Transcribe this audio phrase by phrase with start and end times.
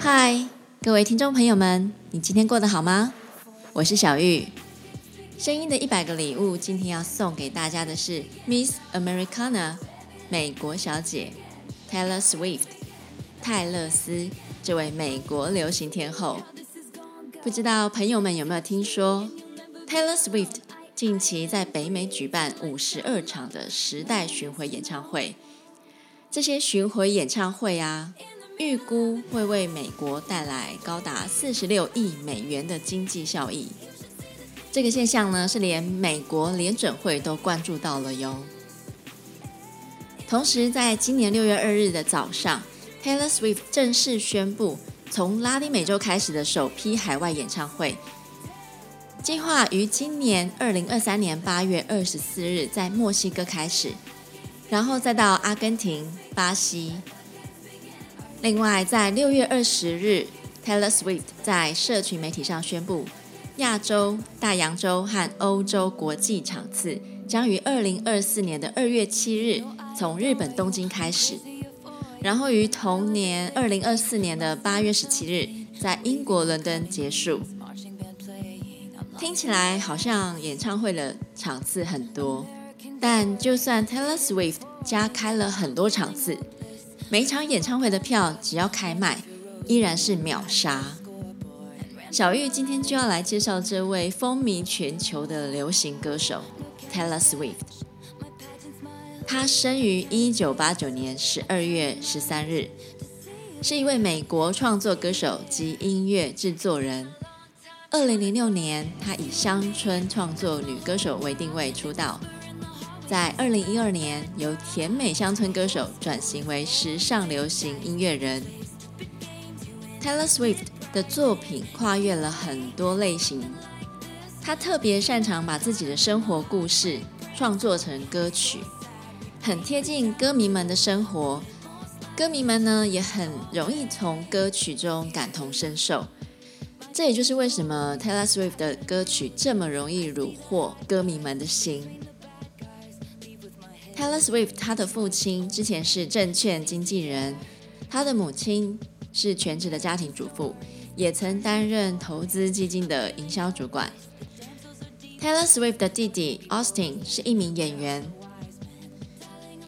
[0.00, 0.44] 嗨，
[0.82, 3.14] 各位听众朋友们，你今天过得好吗？
[3.72, 4.48] 我是小玉。
[5.38, 9.76] 声音的一百个礼物，今天要送给大家的是 Miss Americana
[10.28, 11.32] 美国小姐
[11.88, 12.62] Taylor Swift
[13.40, 14.28] 泰勒斯
[14.60, 16.42] 这位美国流行天后。
[17.44, 19.30] 不知道朋友们有没有听说
[19.86, 20.56] Taylor Swift
[20.92, 25.36] 近期在北美举办五十二场的时代巡回演唱会？
[26.34, 28.12] 这些巡回演唱会啊，
[28.58, 33.68] 预估会为美国带来高达四十六亿美元的经济效益。
[34.72, 38.36] 这个现象呢，是连美国联准会都关注到了哟。
[40.26, 42.60] 同时，在今年六月二日的早上
[43.04, 44.76] ，Taylor Swift 正式宣布，
[45.12, 47.96] 从拉丁美洲开始的首批海外演唱会，
[49.22, 53.92] 计划于今年二零二三年八月二十四日在墨西哥开始，
[54.68, 56.94] 然后再到阿根廷、巴西。
[58.42, 60.26] 另外，在六月二十日
[60.64, 63.04] ，Taylor Swift 在社群媒体上宣布。
[63.58, 69.62] 亚洲、大洋洲和欧洲国际场次将于二零二四年的二月七日
[69.96, 71.38] 从日本东京开始，
[72.20, 75.48] 然后于同年二零二四年的八月十七日
[75.80, 77.42] 在英国伦敦结束。
[79.20, 82.44] 听起来好像演唱会的场次很多，
[83.00, 86.38] 但就算 Taylor Swift 加开了很多场次，
[87.10, 89.22] 每场演唱会的票只要开卖，
[89.66, 90.82] 依然是秒杀。
[92.10, 96.42] 小玉今天就要来介绍这位风靡全球的流行歌手
[96.92, 97.54] Taylor Swift。
[99.26, 102.68] 她生于一九八九年十二月十三日，
[103.62, 107.10] 是一位美国创作歌手及音乐制作人。
[107.90, 112.20] 二零零六年，她以乡村创作女歌手为定位出道，
[113.06, 118.42] 在二零一二年由甜美乡村歌手转型为时尚流行音乐人。
[120.00, 120.66] Taylor Swift。
[120.92, 123.42] 的作品跨越了很多类型，
[124.40, 127.00] 他特别擅长把自己的生活故事
[127.34, 128.60] 创作成歌曲，
[129.42, 131.42] 很贴近歌迷们的生活，
[132.16, 136.06] 歌迷们呢也很容易从歌曲中感同身受。
[136.92, 141.98] 这也就是为什么 Taylor Swift 的歌曲这么容易虏获歌迷们的心。
[143.94, 147.36] Taylor Swift 他的父亲之前是证券经纪人，
[147.88, 148.78] 他的母亲
[149.12, 150.54] 是全职的家庭主妇。
[150.96, 153.92] 也曾担任投资基金的营销主管。
[155.20, 158.04] Taylor Swift 的弟弟 Austin 是一名演员。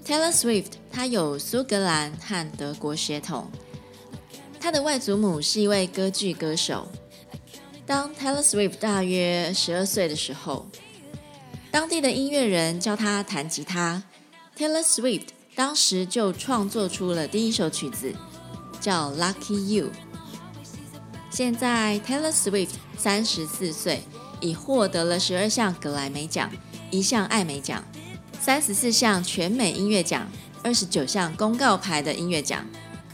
[0.07, 3.51] Taylor Swift 他有苏格兰和德国血统，
[4.61, 6.87] 他的外祖母是一位歌剧歌手。
[7.85, 10.69] 当 Taylor Swift 大约十二岁的时候，
[11.73, 14.05] 当地的音乐人教他弹吉他
[14.57, 18.15] ，Taylor Swift 当时就创作出了第一首曲子，
[18.81, 19.87] 叫《Lucky You》。
[21.31, 24.03] 现在 Taylor Swift 三十四岁，
[24.41, 26.51] 已获得了十二项格莱美奖、
[26.91, 27.85] 一项艾美奖、
[28.41, 30.27] 三十四项全美音乐奖、
[30.63, 32.65] 二十九项公告牌的音乐奖、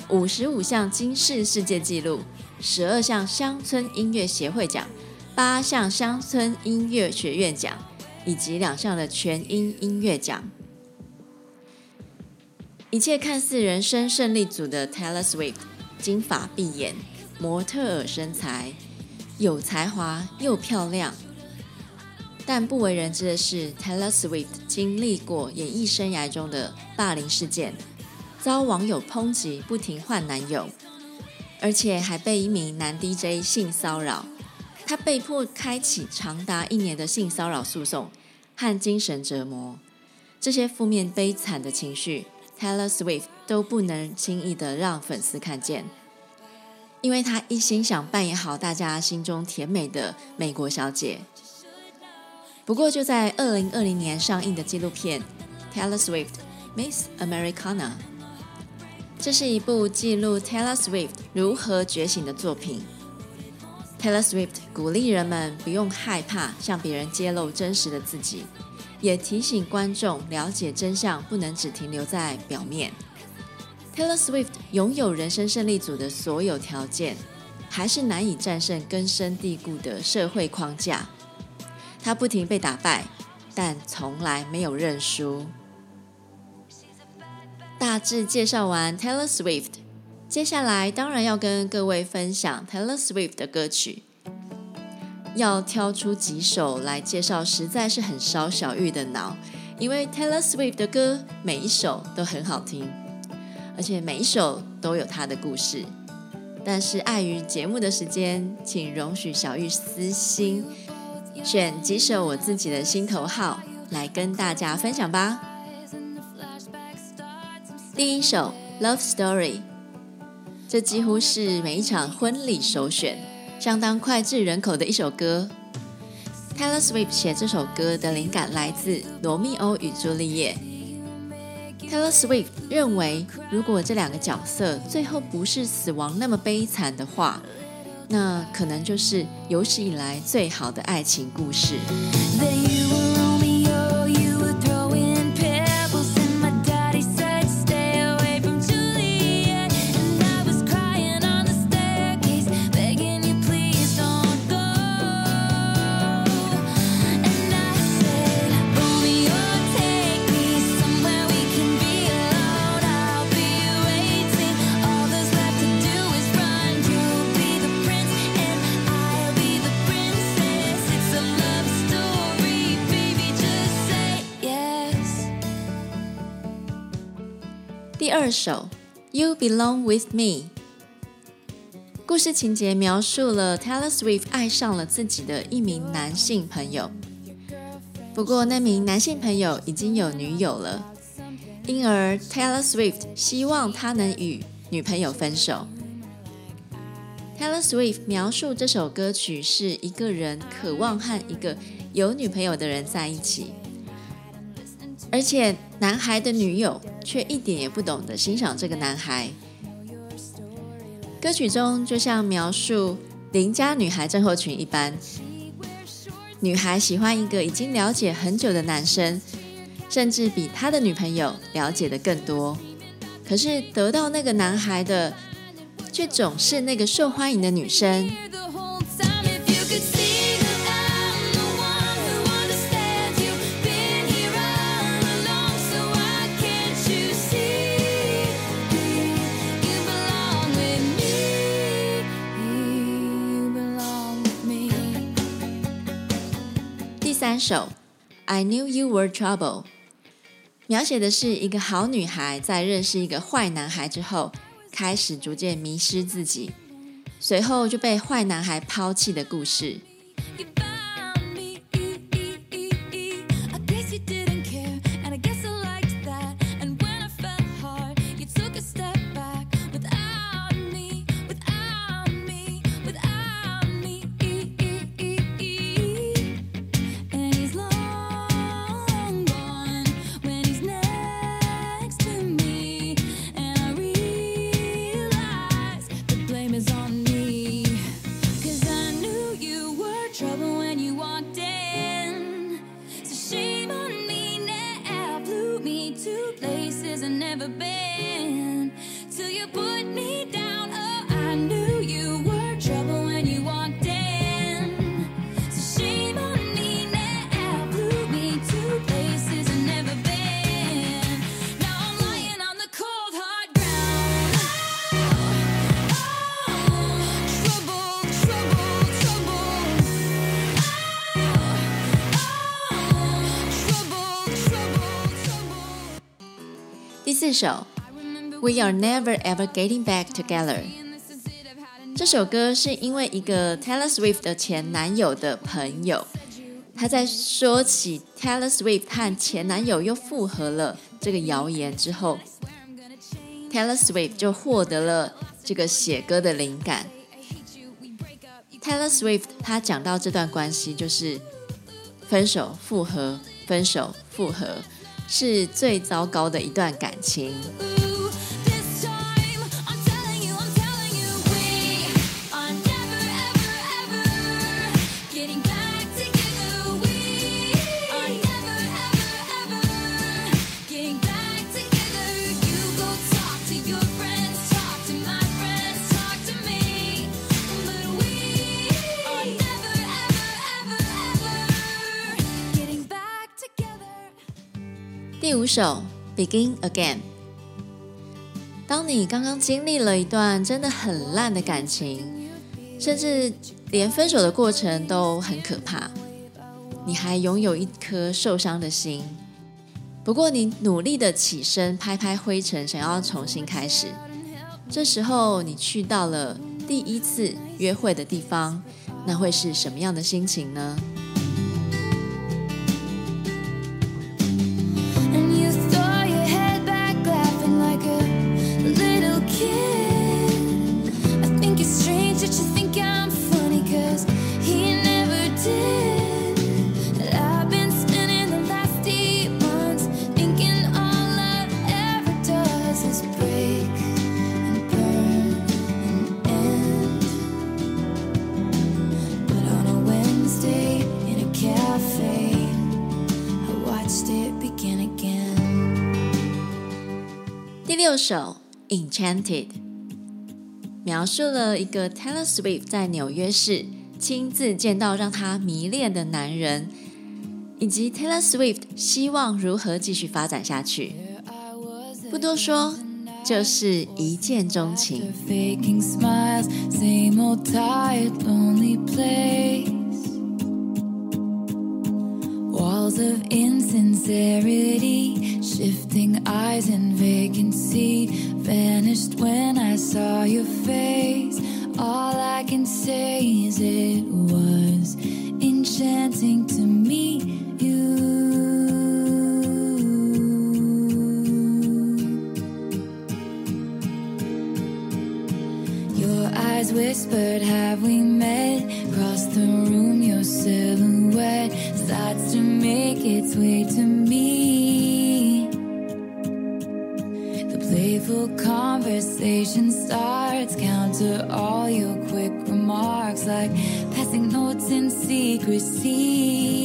[0.09, 2.21] 五十五项金氏世界纪录、
[2.61, 4.87] 十二项乡村音乐协会奖、
[5.35, 7.77] 八项乡村音乐学院奖，
[8.25, 10.45] 以及两项的全英音乐奖。
[12.93, 15.55] 一切看似人生胜利组的 Taylor Swift，
[15.99, 16.95] 金发碧眼。
[17.39, 18.75] 模特儿身材，
[19.39, 21.15] 有才华又漂亮，
[22.45, 27.75] 但不为人知的是，Taylor Swift 经历过演艺生涯中的霸凌事件，
[28.43, 30.69] 遭网友抨击不停换男友，
[31.63, 34.27] 而且还被一名男 DJ 性骚扰，
[34.85, 38.11] 她被迫开启长达一年的性骚扰诉讼
[38.55, 39.79] 和精神折磨，
[40.39, 42.27] 这些负面悲惨的情绪
[42.63, 45.85] ，Taylor Swift 都不能轻易的让粉丝看见。
[47.01, 51.23] 因为她一心想扮演好大家心中甜美的美国小姐。
[52.65, 55.21] 不过，就在二零二零年上映的纪录片
[55.77, 56.35] 《Taylor Swift
[56.77, 57.89] Miss Americana》，
[59.19, 62.85] 这是一部记录 Taylor Swift 如何觉醒的作品。
[64.03, 68.45] Taylor Swift 鼓励人们不用害怕向别人揭露真实的自己，
[69.01, 72.91] 也提醒观众了解真相不能只停留在表面。
[73.95, 77.17] Taylor Swift 拥有人生胜利组的所有条件，
[77.71, 81.09] 还是难以战胜根深蒂固的社会框架。
[82.03, 83.05] 她不停被打败，
[83.55, 85.47] 但从来没有认输。
[87.79, 89.75] 大致介绍完 Taylor Swift，
[90.33, 94.03] 接下来当然要跟各位分享 Taylor Swift 的歌曲。
[95.37, 99.37] 要挑出几首来介绍，实在是很烧小玉的脑，
[99.79, 102.91] 因为 Taylor Swift 的歌每一首都很好听。
[103.77, 105.85] 而且每一首都有它的故事。
[106.65, 110.65] 但是碍于节目的时间，请容许小玉私心
[111.45, 115.43] 选几首我自己的心头好来跟大家分享吧。
[117.95, 119.51] 第一首《Love Story》，
[120.73, 123.19] 这几乎是每一场婚礼首选，
[123.61, 125.47] 相当脍炙人口的一首歌。
[126.59, 128.91] Taylor Swift 写这首歌的灵感来自
[129.23, 130.57] 《罗密欧与朱丽叶》。
[131.91, 137.43] Taylor Swift 认为，如果这两个角色最后不是死亡那么悲惨的话，
[138.09, 141.75] 那可能就是有史以来最好的爱情故事。
[178.03, 178.69] 第二首
[179.17, 180.23] 《You Belong with Me》，
[182.05, 186.91] 故事情节描述了 Taylor Swift 爱上了自己的一名男性朋友，
[188.13, 190.85] 不过那名男性朋友已经有女友了，
[191.69, 195.69] 因而 Taylor Swift 希望他能与女朋友分手。
[197.39, 201.57] Taylor Swift 描述这首歌曲是一个人渴望和一个
[201.93, 203.53] 有女朋友的人在一起。
[205.13, 209.29] 而且，男孩的女友却一点也不懂得欣赏这个男孩。
[211.21, 212.97] 歌曲中就像描述
[213.31, 214.97] 邻家女孩症候群一般，
[216.41, 219.21] 女孩喜欢一个已经了解很久的男生，
[219.91, 222.57] 甚至比他的女朋友了解的更多。
[223.29, 225.13] 可是得到那个男孩的，
[225.93, 228.11] 却总是那个受欢迎的女生。
[247.33, 247.71] 三首
[248.27, 249.65] ，I knew you were trouble，
[250.67, 254.31] 描写的是一个好女孩在认识一个坏男孩之后，
[254.71, 256.51] 开始逐渐迷失自己，
[257.19, 259.81] 随后就被坏男孩抛弃的故事。
[327.33, 327.67] 首
[328.41, 330.63] ，We Are Never Ever Getting Back Together。
[331.95, 336.07] 这首歌是因为一个 Taylor Swift 的前男友的朋友，
[336.75, 342.19] 他在说起 Taylor Swift 和前男友又复合了这个谣言之后
[343.51, 346.87] ，Taylor Swift 就获得了这个写歌的灵感。
[348.63, 351.21] Taylor Swift 他讲到这段关系就是
[352.09, 354.57] 分手复合，分手复合。
[355.15, 357.35] 是最糟糕的一段感情。
[385.43, 385.83] 第五首
[386.17, 386.95] 《Begin Again》。
[388.65, 392.31] 当你刚刚经历了一段真的很烂的感情，
[392.79, 393.33] 甚至
[393.73, 395.91] 连分手的过程都很可怕，
[396.87, 399.03] 你还拥有一颗受伤的心，
[400.05, 403.89] 不过你努力的起身，拍拍灰尘，想要重新开始。
[404.71, 408.63] 这时候你去到了第一次约会的地方，
[409.05, 410.79] 那会是什么样的心情呢？
[448.13, 448.37] 首
[448.91, 449.47] 《Enchanted》
[450.85, 453.65] 描述了一个 Taylor Swift 在纽约市
[453.99, 456.69] 亲自见到让她迷恋的男人，
[457.59, 460.93] 以及 Taylor Swift 希望如何继续发展下去。
[462.11, 462.75] 不多说，
[463.25, 465.11] 就是一见钟情。
[475.43, 478.07] Shifting eyes in vacancy
[478.37, 481.41] vanished when I saw your face.
[481.81, 484.95] All I can say is it was
[485.43, 487.25] enchanting to meet
[487.61, 487.97] you.
[495.97, 498.63] Your eyes whispered, Have we met?
[498.95, 504.72] Crossed the room, your silhouette starts to make its way to me.
[508.93, 510.55] conversation starts.
[510.55, 513.51] Counter all your quick remarks like
[513.95, 516.62] passing notes in secrecy.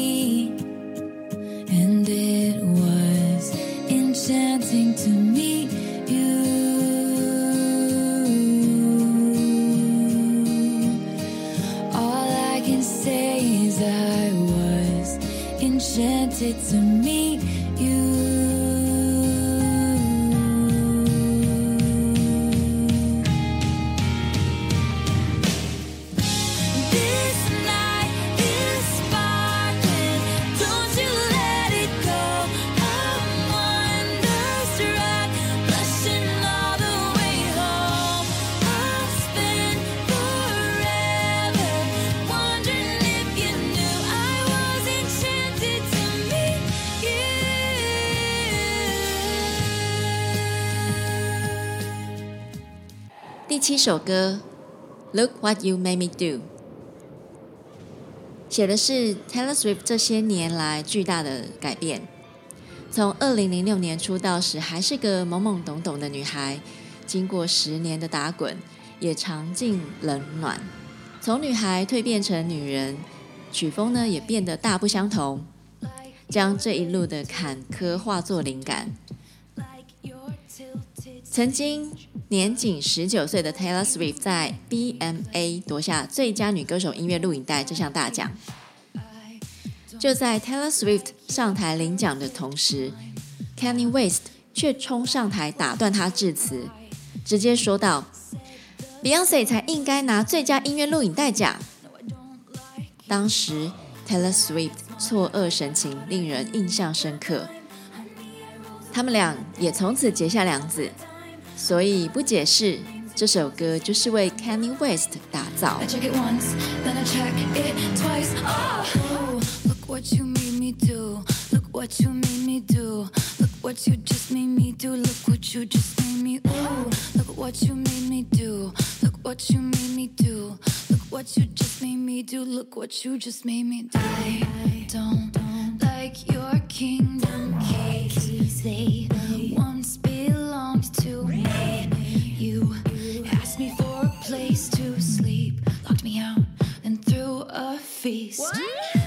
[53.58, 54.40] 第七首歌
[55.18, 56.26] 《Look What You Made Me Do》
[58.50, 62.08] 写的是 Taylor Swift 这些年来巨大的改变。
[62.92, 66.60] 从二零零六年出道时还是个懵懵懂懂的女孩，
[67.08, 68.56] 经过十年的打滚，
[69.00, 70.62] 也尝尽冷暖。
[71.20, 72.96] 从女孩蜕变成女人，
[73.52, 75.44] 曲风呢也变得大不相同。
[76.30, 78.96] 将这一路的坎坷化作灵感。
[81.38, 81.91] 曾经
[82.29, 88.32] 年仅十九岁的 Taylor Swift 在 BMA 夺下最佳女歌手音乐录影带这项大奖。
[90.00, 92.91] 就在 Taylor Swift 上台领奖的同时
[93.56, 96.67] ，Kanye West 却冲上台打断他致辞，
[97.24, 98.06] 直接说道
[99.03, 101.56] ：“Beyonce 才应该拿最佳音乐录影带奖。”
[103.08, 103.72] 当时
[104.10, 107.48] Taylor Swift 错愕神情令人印象深刻，
[108.91, 110.89] 他们俩也从此结下梁子。
[111.58, 112.80] 所以不解释，
[113.16, 115.82] 这首歌就是为 Kenny West 打造。
[131.10, 132.44] what you just made me do.
[132.44, 134.00] Look what you just made me do.
[134.00, 135.32] I don't,
[135.82, 138.64] like your kingdom keys.
[138.64, 139.08] They
[139.56, 141.46] once belonged to me.
[142.38, 142.76] You
[143.34, 145.60] asked me for a place to sleep,
[145.90, 146.40] locked me out,
[146.84, 148.40] and threw a feast.
[148.40, 149.07] What?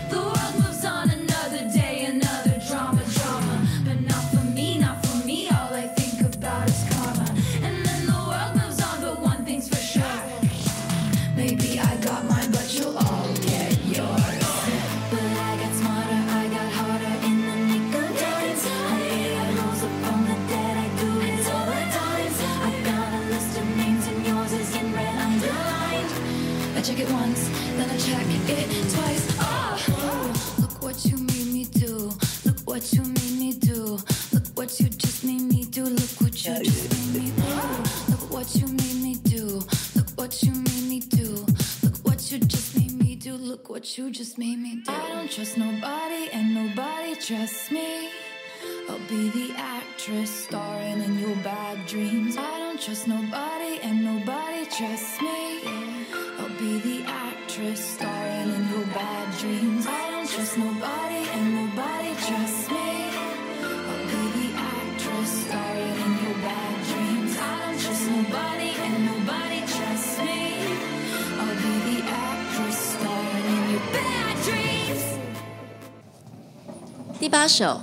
[77.20, 77.82] 第八首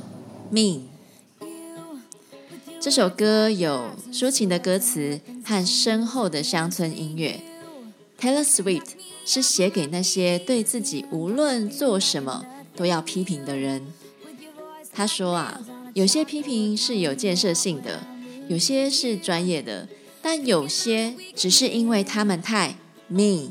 [0.52, 0.80] ，Mean。
[2.82, 7.42] 这首歌有抒情的歌词和深厚的乡村音乐。
[8.20, 8.94] Taylor Swift
[9.28, 13.94] 是写给那些对自己无论做什么都要批评的人。
[14.92, 15.62] 他说啊，
[15.94, 18.08] 有些批评是有建设性的，
[18.48, 19.88] 有些是专业的，
[20.20, 22.78] 但有些只是因为他们太
[23.14, 23.50] mean。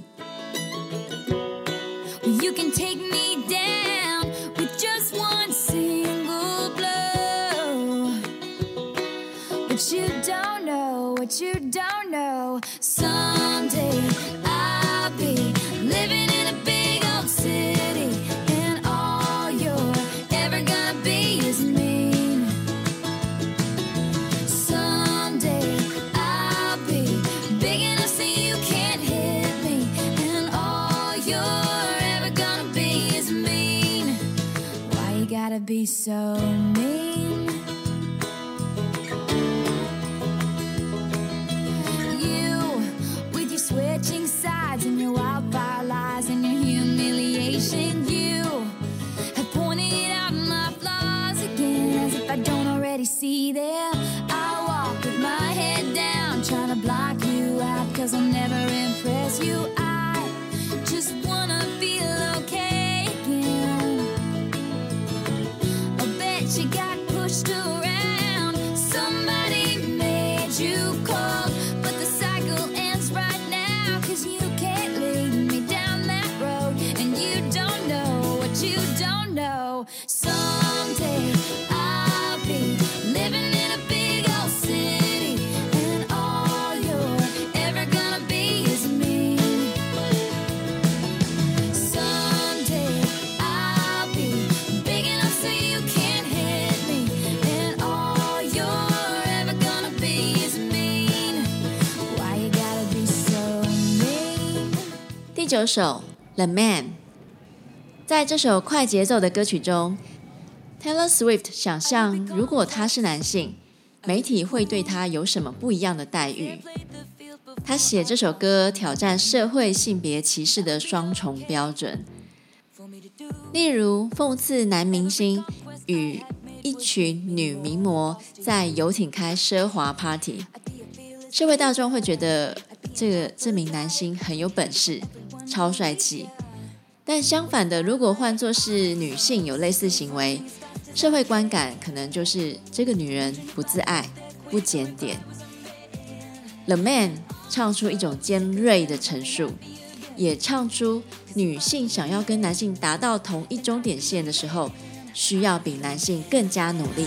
[35.64, 36.34] be so
[36.74, 37.45] mean?
[105.46, 106.02] 第九首
[106.34, 106.84] 《The Man》。
[108.04, 109.96] 在这首快节奏的歌曲中
[110.82, 113.54] ，Taylor Swift 想象，如果他是男性，
[114.04, 116.60] 媒体会对他有什么不一样的待遇？
[117.64, 122.04] 他写这首歌挑战社会性别歧视的双重标准，
[123.52, 125.44] 例如讽刺男明星
[125.86, 126.24] 与
[126.64, 130.44] 一群女名模在游艇开奢华 party，
[131.30, 132.58] 社会大众会觉得
[132.92, 135.00] 这个这名男星很有本事。
[135.46, 136.28] 超帅气，
[137.04, 140.42] 但相反的，如果换作是女性有类似行为，
[140.94, 144.08] 社会观感可能就是这个女人不自爱、
[144.50, 145.18] 不检点。
[146.66, 149.52] The Man 唱出一种尖锐的陈述，
[150.16, 151.02] 也唱出
[151.34, 154.72] 女性想要跟男性达到同一终点线的时候，
[155.14, 157.06] 需要比男性更加努力。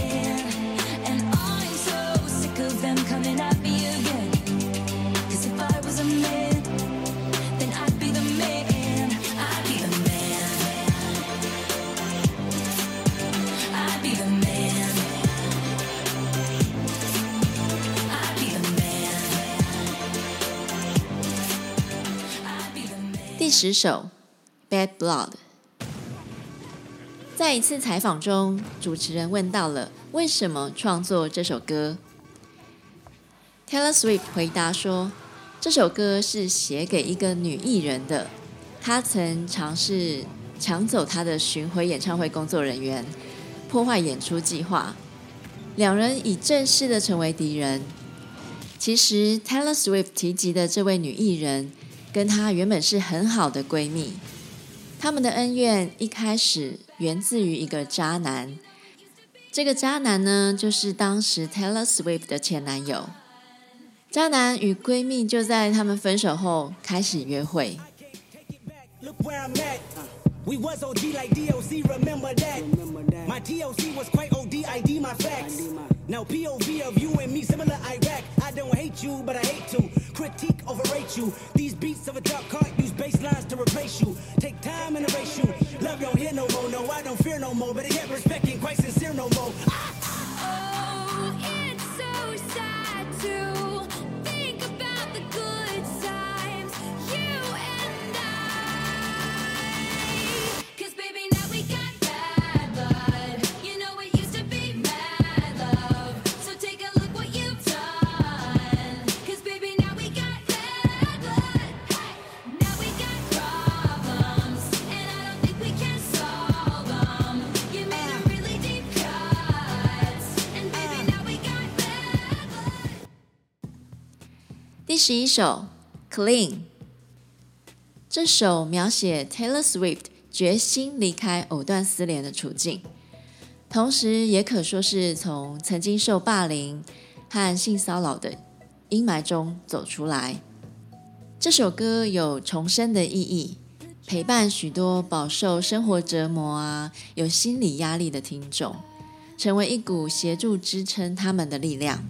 [23.51, 24.09] 十首
[24.73, 25.27] 《Bad Blood》。
[27.35, 31.97] 在一次采访中，主持人问到了为什么创作这首歌
[33.69, 35.11] ，Taylor Swift 回答说
[35.59, 38.27] ：“这首歌是写给一个女艺人的，
[38.79, 40.23] 她曾尝试
[40.59, 43.05] 抢走她的巡回演唱会工作人员，
[43.67, 44.95] 破坏演出计划，
[45.75, 47.81] 两人已正式的成为敌人。
[48.79, 51.71] 其实 Taylor Swift 提及的这位女艺人，
[52.13, 54.13] 跟她原本是很好的闺蜜，
[54.99, 58.57] 他们的恩怨一开始源自于一个渣男。
[59.51, 63.09] 这个渣男呢，就是当时 Taylor Swift 的前男友。
[64.09, 67.79] 渣男与闺蜜就在他们分手后开始约会。
[70.45, 72.61] We was OG like DOC, remember that.
[72.61, 73.27] remember that.
[73.27, 73.91] My D.O.C.
[73.95, 75.59] was quite OD, ID my facts.
[75.59, 75.81] ID my...
[76.07, 78.23] Now POV of you and me, similar Iraq.
[78.43, 79.87] I don't hate you, but I hate to.
[80.13, 81.31] Critique, overrate you.
[81.53, 84.17] These beats of a dark cart use bass lines to replace you.
[84.39, 85.53] Take time and erase you.
[85.79, 87.73] Love don't hear no more, no, I don't fear no more.
[87.73, 89.53] But yet respecting quite sincere no more.
[89.69, 89.93] Ah!
[90.43, 91.37] Oh,
[91.71, 94.00] it's so sad to
[125.03, 125.65] 十一首
[126.15, 126.49] 《Clean》，
[128.07, 132.83] 这首描写 Taylor Swift 决心离开藕断丝连的处境，
[133.67, 136.83] 同时也可说是从曾经受霸凌
[137.31, 138.37] 和性骚扰的
[138.89, 140.39] 阴霾中走出来。
[141.39, 143.57] 这首歌有重生的意义，
[144.05, 148.75] 陪伴许多饱受生活折磨啊、有心理压力的听众，
[149.35, 152.03] 成为一股协助支撑他们的力量。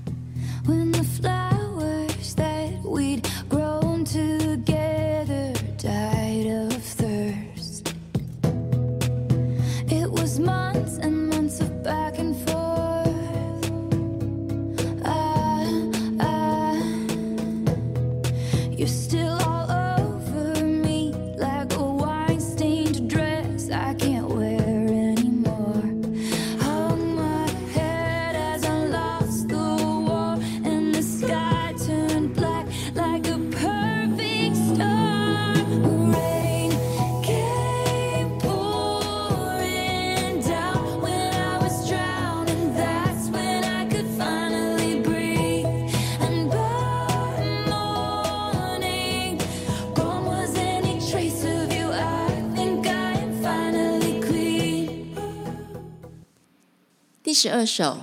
[57.32, 57.98] 第十二首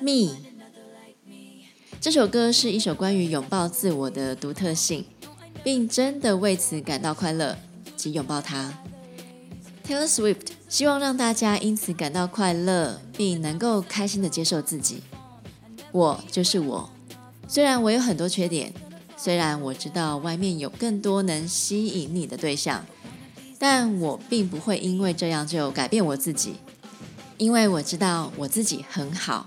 [0.00, 0.36] Me》
[2.00, 5.04] 这首歌是一首关于拥抱自我的独特性，
[5.64, 7.58] 并真的为此感到快乐
[7.96, 8.72] 及拥抱它。
[9.84, 15.02] Taylor Swift 希望让大家因此感到快乐，并能够开心的接受自己。
[15.90, 16.88] 我就是我，
[17.48, 18.72] 虽然我有很多缺点，
[19.16, 22.86] 虽然我知道外面有更多能吸引你的对象，
[23.58, 26.54] 但我并不会因为这样就改变我自己。
[27.38, 29.46] 因为我知道我自己很好。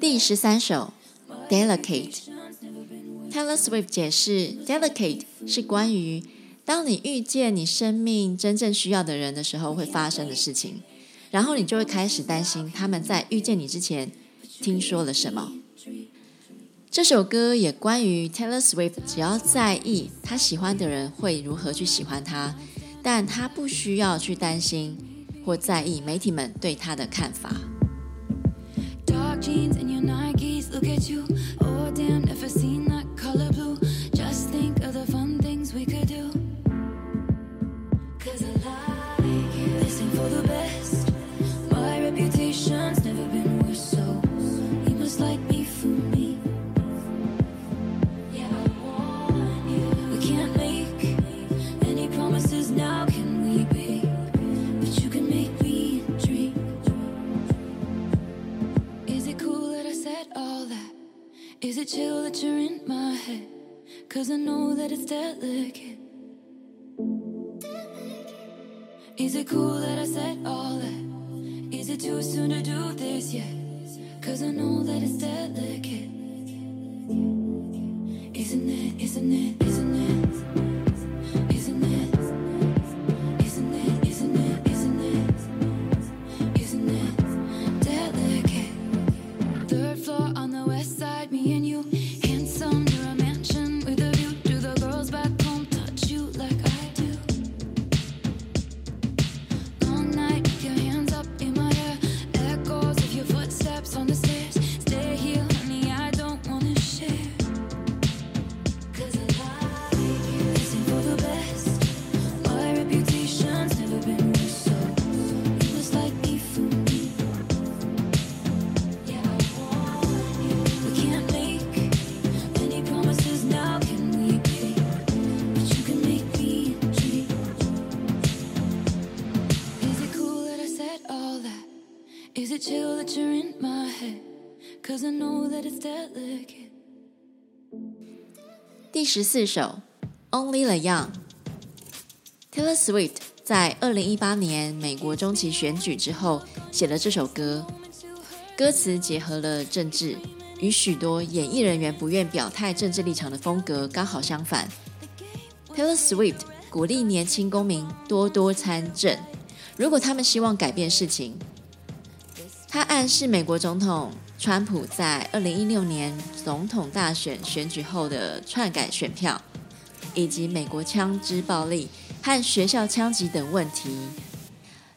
[0.00, 0.94] 第十三首
[1.52, 2.10] 《Delicate》
[3.30, 4.30] ，Taylor Swift 解释，
[4.64, 6.24] 《Delicate》是关于
[6.64, 10.80] 当你遇见你生命真正需要的人的时候，会发生的事情，
[11.30, 14.10] 然后你就会开始担心他们在遇见你之前
[14.62, 15.52] 听说了什么。
[16.90, 22.58] 这首歌也关于 Taylor Swift，只要在意他喜欢的人会如何去喜欢他，
[23.02, 24.96] 但他不需要去担心
[25.44, 27.54] 或在意媒体们对他的看法。
[29.40, 30.70] jeans and your Nikes.
[30.70, 31.29] Look at you.
[61.70, 63.46] Is it chill that you're in my head?
[64.08, 66.00] Cause I know that it's delicate.
[69.16, 71.72] Is it cool that I said all that?
[71.72, 73.54] Is it too soon to do this yet?
[74.20, 76.10] Cause I know that it's delicate.
[78.34, 80.69] Isn't it, isn't it, isn't it?
[138.92, 139.80] 第十四首
[140.30, 141.08] 《Only the Young》
[142.50, 146.40] ，Taylor Swift 在二零一八年美国中期选举之后
[146.72, 147.66] 写了这首歌，
[148.56, 150.16] 歌词结合了政治，
[150.60, 154.66] 与许多演艺人员不愿表态政治立场的风格刚好相反。
[155.74, 159.18] Taylor Swift 鼓励年轻公民多多参政，
[159.76, 161.36] 如果他们希望改变事情。
[162.72, 169.42] 他暗示美国总统川普在二零一六年总统大选选举后的篡改选票，
[170.14, 171.88] 以及美国枪支暴力
[172.22, 173.90] 和学校枪击等问题。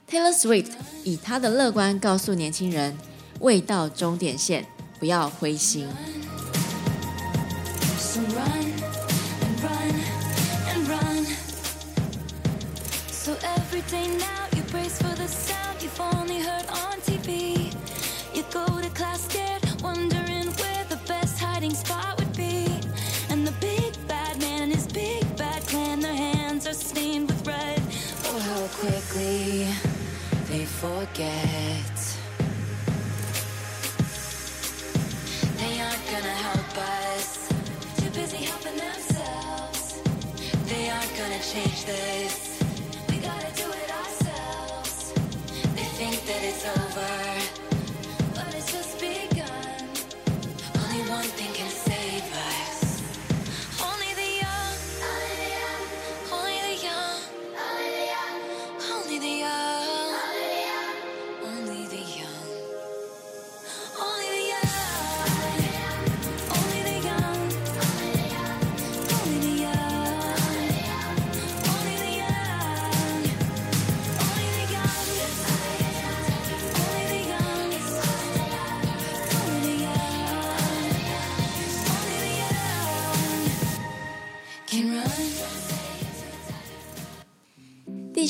[0.07, 0.69] Taylor Swift
[1.03, 2.95] 以他的乐观告诉年轻人：
[3.39, 4.67] 未到终点线，
[4.99, 5.87] 不要灰心。
[30.83, 31.95] forget.
[35.55, 37.47] They aren't gonna help us.
[37.99, 40.01] Too busy helping themselves.
[40.65, 42.42] They aren't gonna change this.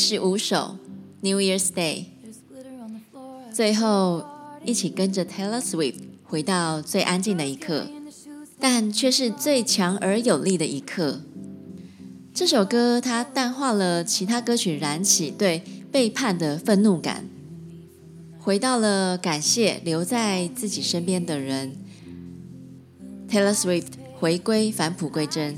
[0.06, 0.58] 十五首
[1.22, 2.04] 《New Year's Day》，
[3.54, 4.26] 最后
[4.66, 7.88] 一起跟着 Taylor Swift 回到最安静的一刻，
[8.60, 11.22] 但却是最强而有力的一刻。
[12.34, 17.26] 这首歌它淡化了其他歌曲燃起对背叛的愤怒感，
[18.38, 21.78] 回到了感谢留在自己身边的人。
[23.30, 25.58] Taylor Swift 回归返璞归真。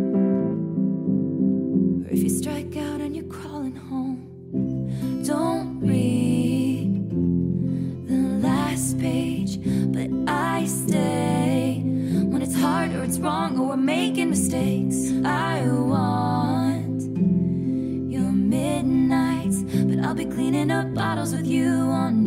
[2.11, 5.23] If you strike out and you're crawling home.
[5.25, 7.09] Don't read
[8.05, 9.57] the last page,
[9.93, 15.09] but I stay when it's hard or it's wrong or we're making mistakes.
[15.23, 17.01] I want
[18.11, 22.20] your midnights, but I'll be cleaning up bottles with you on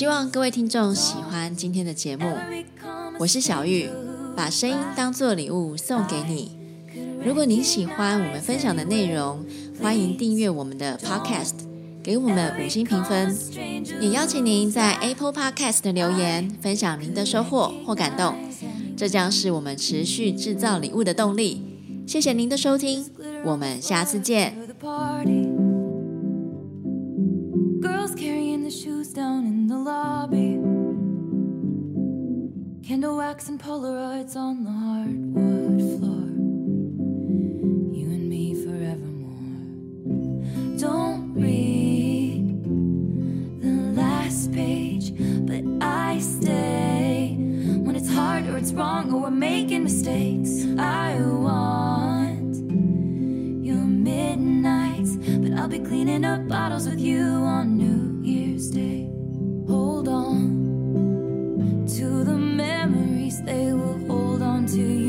[0.00, 2.34] 希望各位听众喜欢今天的节目。
[3.18, 3.86] 我是小玉，
[4.34, 6.56] 把声音当作礼物送给你。
[7.22, 9.44] 如果你喜欢我们分享的内容，
[9.78, 11.52] 欢迎订阅我们的 Podcast，
[12.02, 13.36] 给我们五星评分。
[14.00, 18.34] 也邀请您在 Apple Podcast 的留言，分享您的收获或感动，
[18.96, 21.62] 这将是我们持续制造礼物的动力。
[22.06, 23.04] 谢谢您的收听，
[23.44, 24.56] 我们下次见。
[33.30, 36.26] And Polaroids on the hardwood floor.
[37.96, 40.76] You and me forevermore.
[40.76, 42.64] Don't read
[43.62, 45.14] the last page,
[45.46, 50.66] but I stay when it's hard or it's wrong or we're making mistakes.
[50.76, 52.56] I want
[53.64, 59.08] your midnights, but I'll be cleaning up bottles with you on New Year's Day.
[59.68, 60.58] Hold on
[61.96, 62.39] to the
[63.30, 64.99] memories, they will hold on to you.